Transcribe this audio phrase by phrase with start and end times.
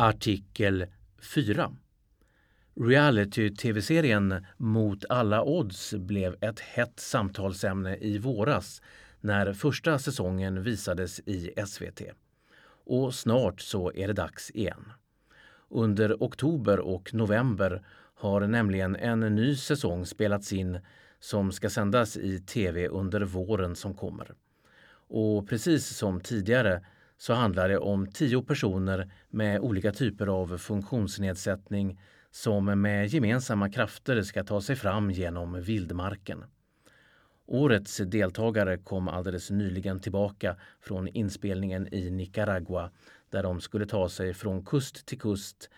[0.00, 0.86] Artikel
[1.34, 1.76] 4
[2.80, 8.82] Reality-tv-serien Mot alla odds blev ett hett samtalsämne i våras
[9.20, 12.02] när första säsongen visades i SVT.
[12.86, 14.92] Och snart så är det dags igen.
[15.68, 17.82] Under oktober och november
[18.14, 20.78] har nämligen en ny säsong spelats in
[21.20, 24.34] som ska sändas i tv under våren som kommer.
[25.08, 26.84] Och precis som tidigare
[27.18, 34.22] så handlar det om tio personer med olika typer av funktionsnedsättning som med gemensamma krafter
[34.22, 36.44] ska ta sig fram genom vildmarken.
[37.46, 42.90] Årets deltagare kom alldeles nyligen tillbaka från inspelningen i Nicaragua
[43.30, 45.70] där de skulle ta sig från kust till kust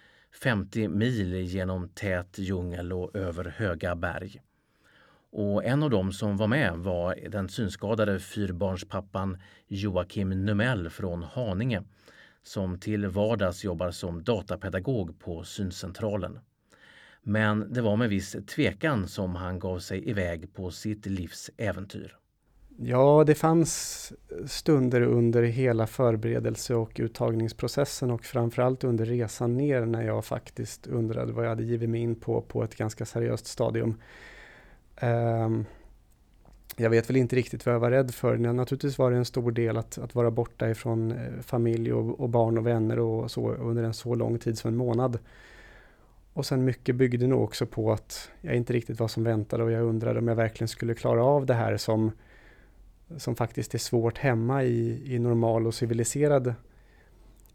[0.43, 4.41] 50 mil genom tät djungel och över höga berg.
[5.33, 11.83] Och en av dem som var med var den synskadade fyrbarnspappan Joakim Numell från Haninge
[12.43, 16.39] som till vardags jobbar som datapedagog på syncentralen.
[17.23, 22.17] Men det var med viss tvekan som han gav sig iväg på sitt livs äventyr.
[22.83, 24.13] Ja, det fanns
[24.47, 31.33] stunder under hela förberedelse och uttagningsprocessen och framförallt under resan ner när jag faktiskt undrade
[31.33, 34.01] vad jag hade givit mig in på på ett ganska seriöst stadium.
[35.01, 35.65] Ehm,
[36.77, 38.37] jag vet väl inte riktigt vad jag var rädd för.
[38.37, 42.29] Naturligtvis var det en stor del att, att vara borta ifrån eh, familj och, och,
[42.29, 45.19] barn och vänner och så under en så lång tid som en månad.
[46.33, 49.71] Och sen mycket byggde nog också på att jag inte riktigt var som väntade och
[49.71, 52.13] jag undrade om jag verkligen skulle klara av det här som,
[53.17, 56.55] som faktiskt är svårt hemma i, i normal och civiliserad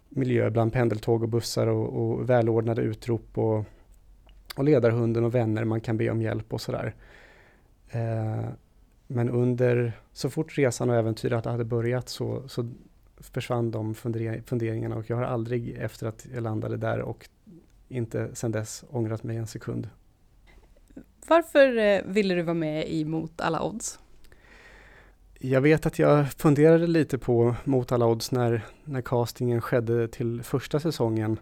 [0.10, 3.66] miljö bland pendeltåg och bussar och, och välordnade utrop och,
[4.56, 6.86] och ledarhunden och vänner man kan be om hjälp och sådär.
[6.86, 7.25] Eh,
[9.08, 12.70] men under, så fort resan och äventyret hade börjat så, så
[13.18, 13.96] försvann de
[14.46, 17.30] funderingarna och jag har aldrig efter att jag landade där och
[17.88, 19.90] inte sedan dess ångrat mig en sekund.
[21.28, 24.00] Varför eh, ville du vara med i Mot alla odds?
[25.40, 30.44] Jag vet att jag funderade lite på Mot alla odds när, när castingen skedde till
[30.44, 31.40] första säsongen.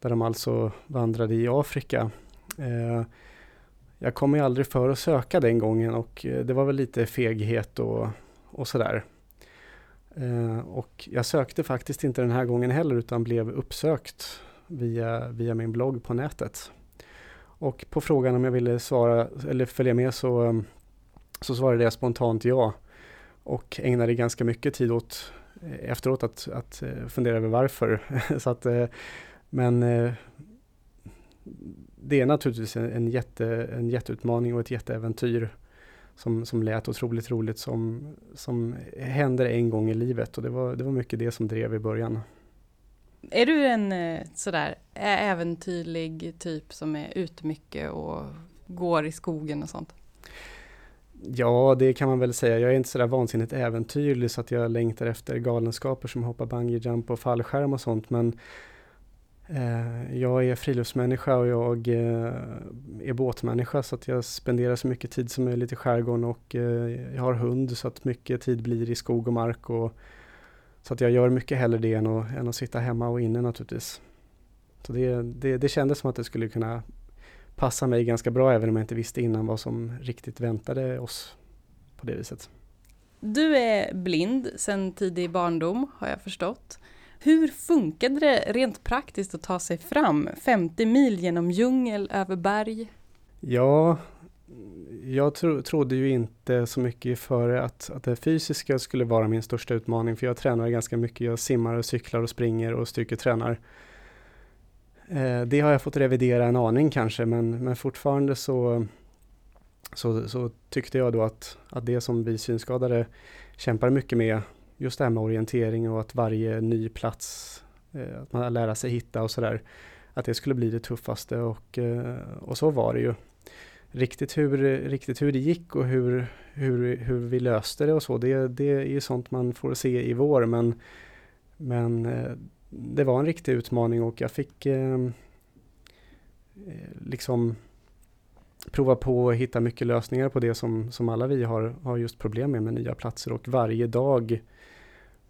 [0.00, 2.10] Där de alltså vandrade i Afrika.
[2.58, 3.02] Eh,
[4.06, 7.06] jag kom ju aldrig för att söka den gången och eh, det var väl lite
[7.06, 8.08] feghet och,
[8.50, 9.04] och sådär.
[10.16, 15.54] Eh, och jag sökte faktiskt inte den här gången heller utan blev uppsökt via, via
[15.54, 16.70] min blogg på nätet.
[17.38, 20.62] Och på frågan om jag ville svara eller följa med så,
[21.40, 22.74] så svarade jag spontant ja.
[23.42, 28.00] Och ägnade ganska mycket tid åt eh, efteråt att, att eh, fundera över varför.
[28.38, 28.66] så att,
[29.50, 29.84] men
[32.08, 35.48] det är naturligtvis en, en, jätte, en jätteutmaning och ett jätteäventyr
[36.16, 40.76] som, som lät otroligt roligt som, som händer en gång i livet och det var,
[40.76, 42.20] det var mycket det som drev i början.
[43.30, 48.22] Är du en eh, sådär äventyrlig typ som är ute mycket och
[48.66, 49.94] går i skogen och sånt?
[51.22, 52.58] Ja, det kan man väl säga.
[52.58, 56.78] Jag är inte sådär vansinnigt äventyrlig så att jag längtar efter galenskaper som hoppa bungee
[56.78, 58.38] jump och fallskärm och sånt men
[59.48, 62.32] Eh, jag är friluftsmänniska och jag eh,
[63.02, 67.14] är båtmänniska så att jag spenderar så mycket tid som möjligt i skärgården och eh,
[67.14, 69.70] jag har hund så att mycket tid blir i skog och mark.
[69.70, 69.92] Och,
[70.82, 73.40] så att jag gör mycket hellre det än att, än att sitta hemma och inne
[73.40, 74.00] naturligtvis.
[74.86, 76.82] Så det, det, det kändes som att det skulle kunna
[77.56, 81.36] passa mig ganska bra även om jag inte visste innan vad som riktigt väntade oss
[81.96, 82.50] på det viset.
[83.20, 86.78] Du är blind sedan tidig barndom har jag förstått.
[87.20, 92.92] Hur funkade det rent praktiskt att ta sig fram 50 mil genom djungel, över berg?
[93.40, 93.98] Ja,
[95.04, 99.42] jag tro, trodde ju inte så mycket före att, att det fysiska skulle vara min
[99.42, 101.20] största utmaning, för jag tränar ganska mycket.
[101.20, 103.60] Jag simmar, och cyklar och springer och styrketränar.
[105.08, 108.86] Eh, det har jag fått revidera en aning kanske, men, men fortfarande så,
[109.92, 113.06] så, så tyckte jag då att, att det som vi synskadade
[113.56, 114.40] kämpar mycket med
[114.76, 118.90] just det här med orientering och att varje ny plats, eh, att man lär sig
[118.90, 119.62] hitta och sådär,
[120.14, 123.14] att det skulle bli det tuffaste och, eh, och så var det ju.
[123.90, 124.58] Riktigt hur,
[124.88, 128.70] riktigt hur det gick och hur, hur, hur vi löste det och så, det, det
[128.70, 130.74] är ju sånt man får se i vår men,
[131.56, 132.32] men eh,
[132.70, 134.94] det var en riktig utmaning och jag fick eh,
[136.66, 137.56] eh, liksom
[138.70, 142.18] prova på att hitta mycket lösningar på det som, som alla vi har, har just
[142.18, 144.40] problem med med nya platser och varje dag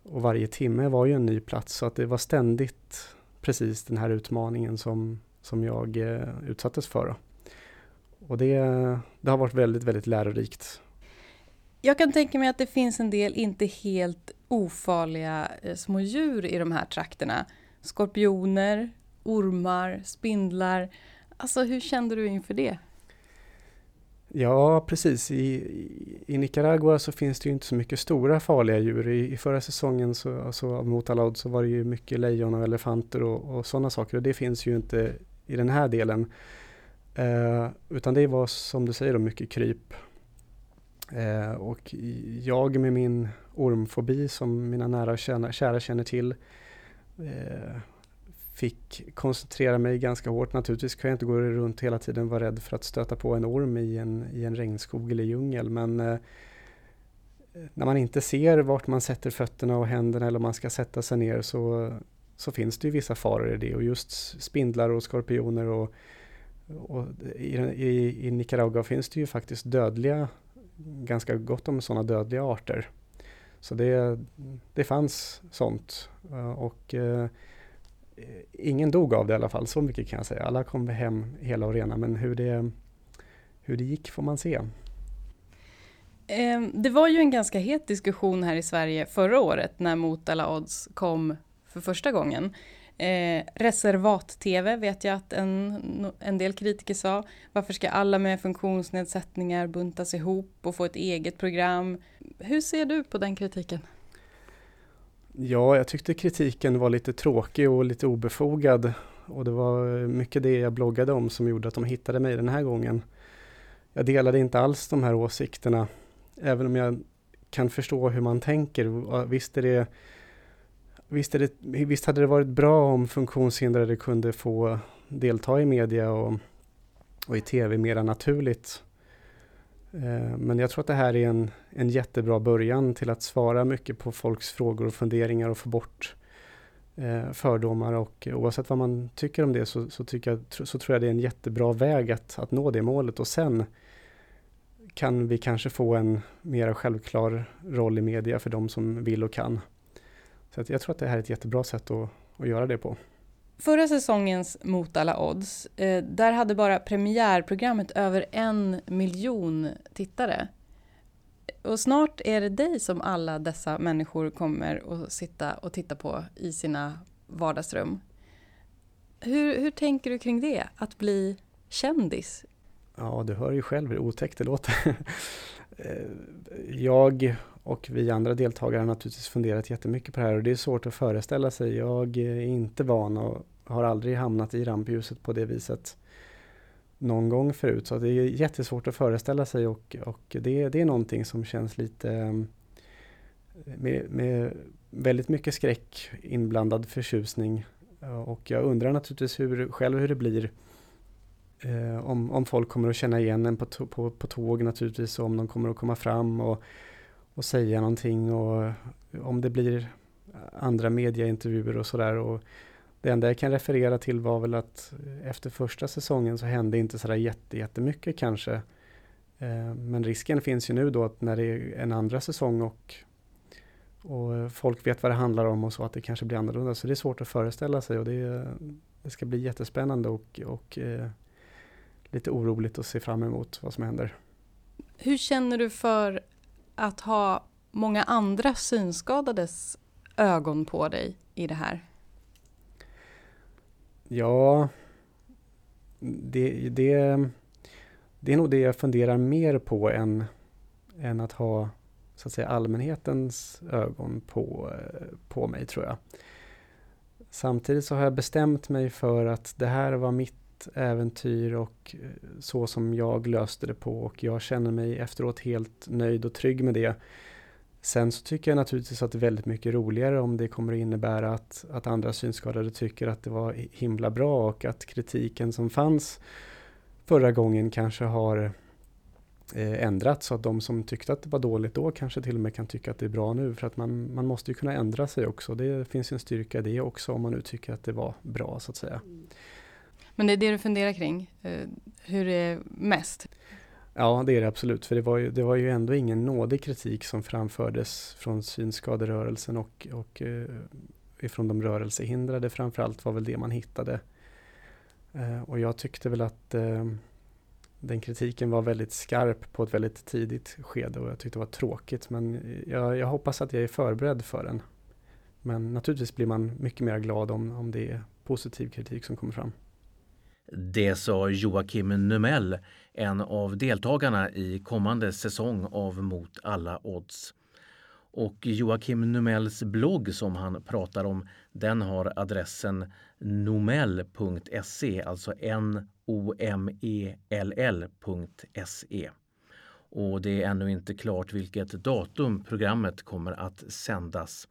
[0.09, 3.09] och varje timme var ju en ny plats så att det var ständigt
[3.41, 7.15] precis den här utmaningen som, som jag eh, utsattes för.
[8.29, 8.59] Och det,
[9.21, 10.81] det har varit väldigt, väldigt lärorikt.
[11.81, 16.45] Jag kan tänka mig att det finns en del inte helt ofarliga eh, små djur
[16.45, 17.47] i de här trakterna.
[17.81, 18.91] Skorpioner,
[19.23, 20.89] ormar, spindlar.
[21.37, 22.79] Alltså hur kände du inför det?
[24.29, 25.31] Ja, precis.
[25.31, 25.65] I,
[26.27, 29.09] I, Nicaragua så finns det ju inte så mycket stora farliga djur.
[29.09, 32.65] I, i förra säsongen så, alltså, alla odds så var det ju mycket lejon och
[32.65, 34.17] elefanter och, och sådana saker.
[34.17, 35.13] Och det finns ju inte
[35.47, 36.33] i den här delen.
[37.15, 39.95] Eh, utan det var som du säger då, mycket kryp.
[41.13, 41.95] Eh, och
[42.43, 46.35] jag med min ormfobi som mina nära och kära, kära känner till
[47.19, 47.77] eh,
[48.57, 50.53] fick koncentrera mig ganska hårt.
[50.53, 53.35] Naturligtvis kan jag inte gå runt hela tiden och vara rädd för att stöta på
[53.35, 55.71] en orm i en, i en regnskog eller djungel.
[55.71, 56.17] Men eh,
[57.75, 61.03] när man inte ser vart man sätter fötterna och händerna eller om man ska sätta
[61.03, 61.93] sig ner så,
[62.37, 63.75] så finns det ju vissa faror i det.
[63.75, 65.93] Och just spindlar och skorpioner och,
[66.77, 67.07] och
[67.37, 70.29] i, i, i Nicaragua finns det ju faktiskt dödliga,
[70.87, 72.89] ganska gott om sådana dödliga arter.
[73.61, 74.19] Så det,
[74.75, 76.09] det fanns sånt.
[76.31, 77.29] Eh, och eh,
[78.17, 80.43] Eh, ingen dog av det i alla fall, så mycket kan jag säga.
[80.43, 82.71] Alla kom hem hela och rena, men hur det,
[83.63, 84.61] hur det gick får man se.
[86.27, 90.29] Ehm, det var ju en ganska het diskussion här i Sverige förra året när Mot
[90.29, 91.37] alla odds kom
[91.67, 92.55] för första gången.
[92.99, 97.25] Eh, Reservat-TV vet jag att en, en del kritiker sa.
[97.53, 101.99] Varför ska alla med funktionsnedsättningar buntas ihop och få ett eget program?
[102.39, 103.81] Hur ser du på den kritiken?
[105.39, 108.93] Ja, jag tyckte kritiken var lite tråkig och lite obefogad.
[109.27, 112.37] Och det var eh, mycket det jag bloggade om som gjorde att de hittade mig
[112.37, 113.03] den här gången.
[113.93, 115.89] Jag delade inte alls de här åsikterna,
[116.43, 117.01] även om jag
[117.51, 119.27] kan förstå hur man tänker.
[119.27, 119.87] Visst, är det,
[121.09, 124.79] visst, är det, visst hade det varit bra om funktionshindrade kunde få
[125.09, 126.35] delta i media och,
[127.27, 128.83] och i tv mera naturligt.
[130.03, 133.65] Eh, men jag tror att det här är en, en jättebra början till att svara
[133.65, 136.17] mycket på folks frågor och funderingar och få bort
[136.97, 140.95] eh, fördomar och oavsett vad man tycker om det så, så, tycker jag, så tror
[140.95, 143.65] jag det är en jättebra väg att, att nå det målet och sen
[144.95, 149.33] kan vi kanske få en mer självklar roll i media för de som vill och
[149.33, 149.61] kan.
[150.51, 152.97] Så jag tror att det här är ett jättebra sätt att, att göra det på.
[153.59, 160.49] Förra säsongens Mot alla odds, eh, där hade bara premiärprogrammet över en miljon tittare.
[161.63, 166.25] Och snart är det dig som alla dessa människor kommer att sitta och titta på
[166.37, 168.01] i sina vardagsrum.
[169.21, 171.37] Hur, hur tänker du kring det, att bli
[171.69, 172.45] kändis?
[172.97, 174.97] Ja, du hör ju själv hur otäckt det låter.
[175.79, 176.07] Eh,
[176.71, 180.57] jag och vi andra deltagare har naturligtvis funderat jättemycket på det här och det är
[180.57, 181.77] svårt att föreställa sig.
[181.77, 185.97] Jag är inte van och har aldrig hamnat i rampljuset på det viset
[186.99, 187.87] någon gång förut.
[187.87, 191.79] Så det är jättesvårt att föreställa sig och, och det, det är någonting som känns
[191.79, 192.49] lite mm,
[193.65, 194.53] med, med
[194.91, 197.67] väldigt mycket skräck inblandad förtjusning.
[198.27, 200.51] Och jag undrar naturligtvis hur, själv hur det blir
[201.61, 205.25] eh, om, om folk kommer att känna igen en på, på, på tåg naturligtvis och
[205.25, 206.63] om de kommer att komma fram och
[207.37, 208.73] och säga någonting och
[209.23, 209.89] om det blir
[210.53, 212.41] andra mediaintervjuer och sådär.
[213.01, 214.93] Det enda jag kan referera till var väl att
[215.25, 218.53] efter första säsongen så hände inte sådär jätte, jättemycket kanske.
[219.39, 222.95] Eh, men risken finns ju nu då att när det är en andra säsong och,
[223.99, 226.75] och folk vet vad det handlar om och så att det kanske blir annorlunda.
[226.75, 228.47] Så det är svårt att föreställa sig och det,
[229.03, 231.09] det ska bli jättespännande och, och eh,
[232.17, 234.15] lite oroligt att se fram emot vad som händer.
[234.97, 236.21] Hur känner du för
[236.75, 239.79] att ha många andra synskadades
[240.17, 241.85] ögon på dig i det här?
[244.09, 244.69] Ja,
[246.01, 247.17] det, det,
[248.21, 250.25] det är nog det jag funderar mer på än,
[250.99, 251.69] än att ha
[252.15, 254.73] så att säga allmänhetens ögon på,
[255.29, 255.97] på mig tror jag.
[257.31, 262.11] Samtidigt så har jag bestämt mig för att det här var mitt äventyr och eh,
[262.41, 266.65] så som jag löste det på och jag känner mig efteråt helt nöjd och trygg
[266.65, 266.97] med det.
[267.81, 270.79] Sen så tycker jag naturligtvis att det är väldigt mycket roligare om det kommer att
[270.79, 275.71] innebära att, att andra synskadade tycker att det var himla bra och att kritiken som
[275.71, 276.21] fanns
[277.05, 278.53] förra gången kanske har
[279.55, 282.41] eh, ändrats så att de som tyckte att det var dåligt då kanske till och
[282.41, 284.73] med kan tycka att det är bra nu för att man, man måste ju kunna
[284.73, 285.55] ändra sig också.
[285.55, 288.61] Det finns en styrka i det också om man nu tycker att det var bra
[288.61, 289.01] så att säga.
[289.05, 289.27] Mm.
[290.17, 291.69] Men det är det du funderar kring, eh,
[292.05, 293.29] hur det är mest?
[293.95, 294.87] Ja, det är det absolut.
[294.87, 299.57] För det var ju, det var ju ändå ingen nådig kritik som framfördes från synskaderörelsen
[299.57, 300.47] och, och eh,
[301.21, 304.01] ifrån de rörelsehindrade framförallt var väl det man hittade.
[305.13, 306.55] Eh, och jag tyckte väl att
[307.81, 311.47] den kritiken var väldigt skarp på ett väldigt tidigt skede och jag tyckte det var
[311.47, 312.11] tråkigt.
[312.11, 314.63] Men jag, jag hoppas att jag är förberedd för den.
[315.43, 319.53] Men naturligtvis blir man mycket mer glad om, om det positiv kritik som kommer fram.
[320.53, 322.59] Det sa Joakim Numell,
[322.95, 327.35] en av deltagarna i kommande säsong av Mot alla odds.
[328.13, 335.91] Och Joakim Numells blogg som han pratar om, den har adressen nomell.se, alltså n-o-m-e-l-l.se.
[339.91, 344.49] Och det är ännu inte klart vilket datum programmet kommer att sändas.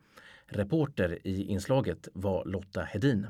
[0.47, 3.27] Reporter i inslaget var Lotta Hedin.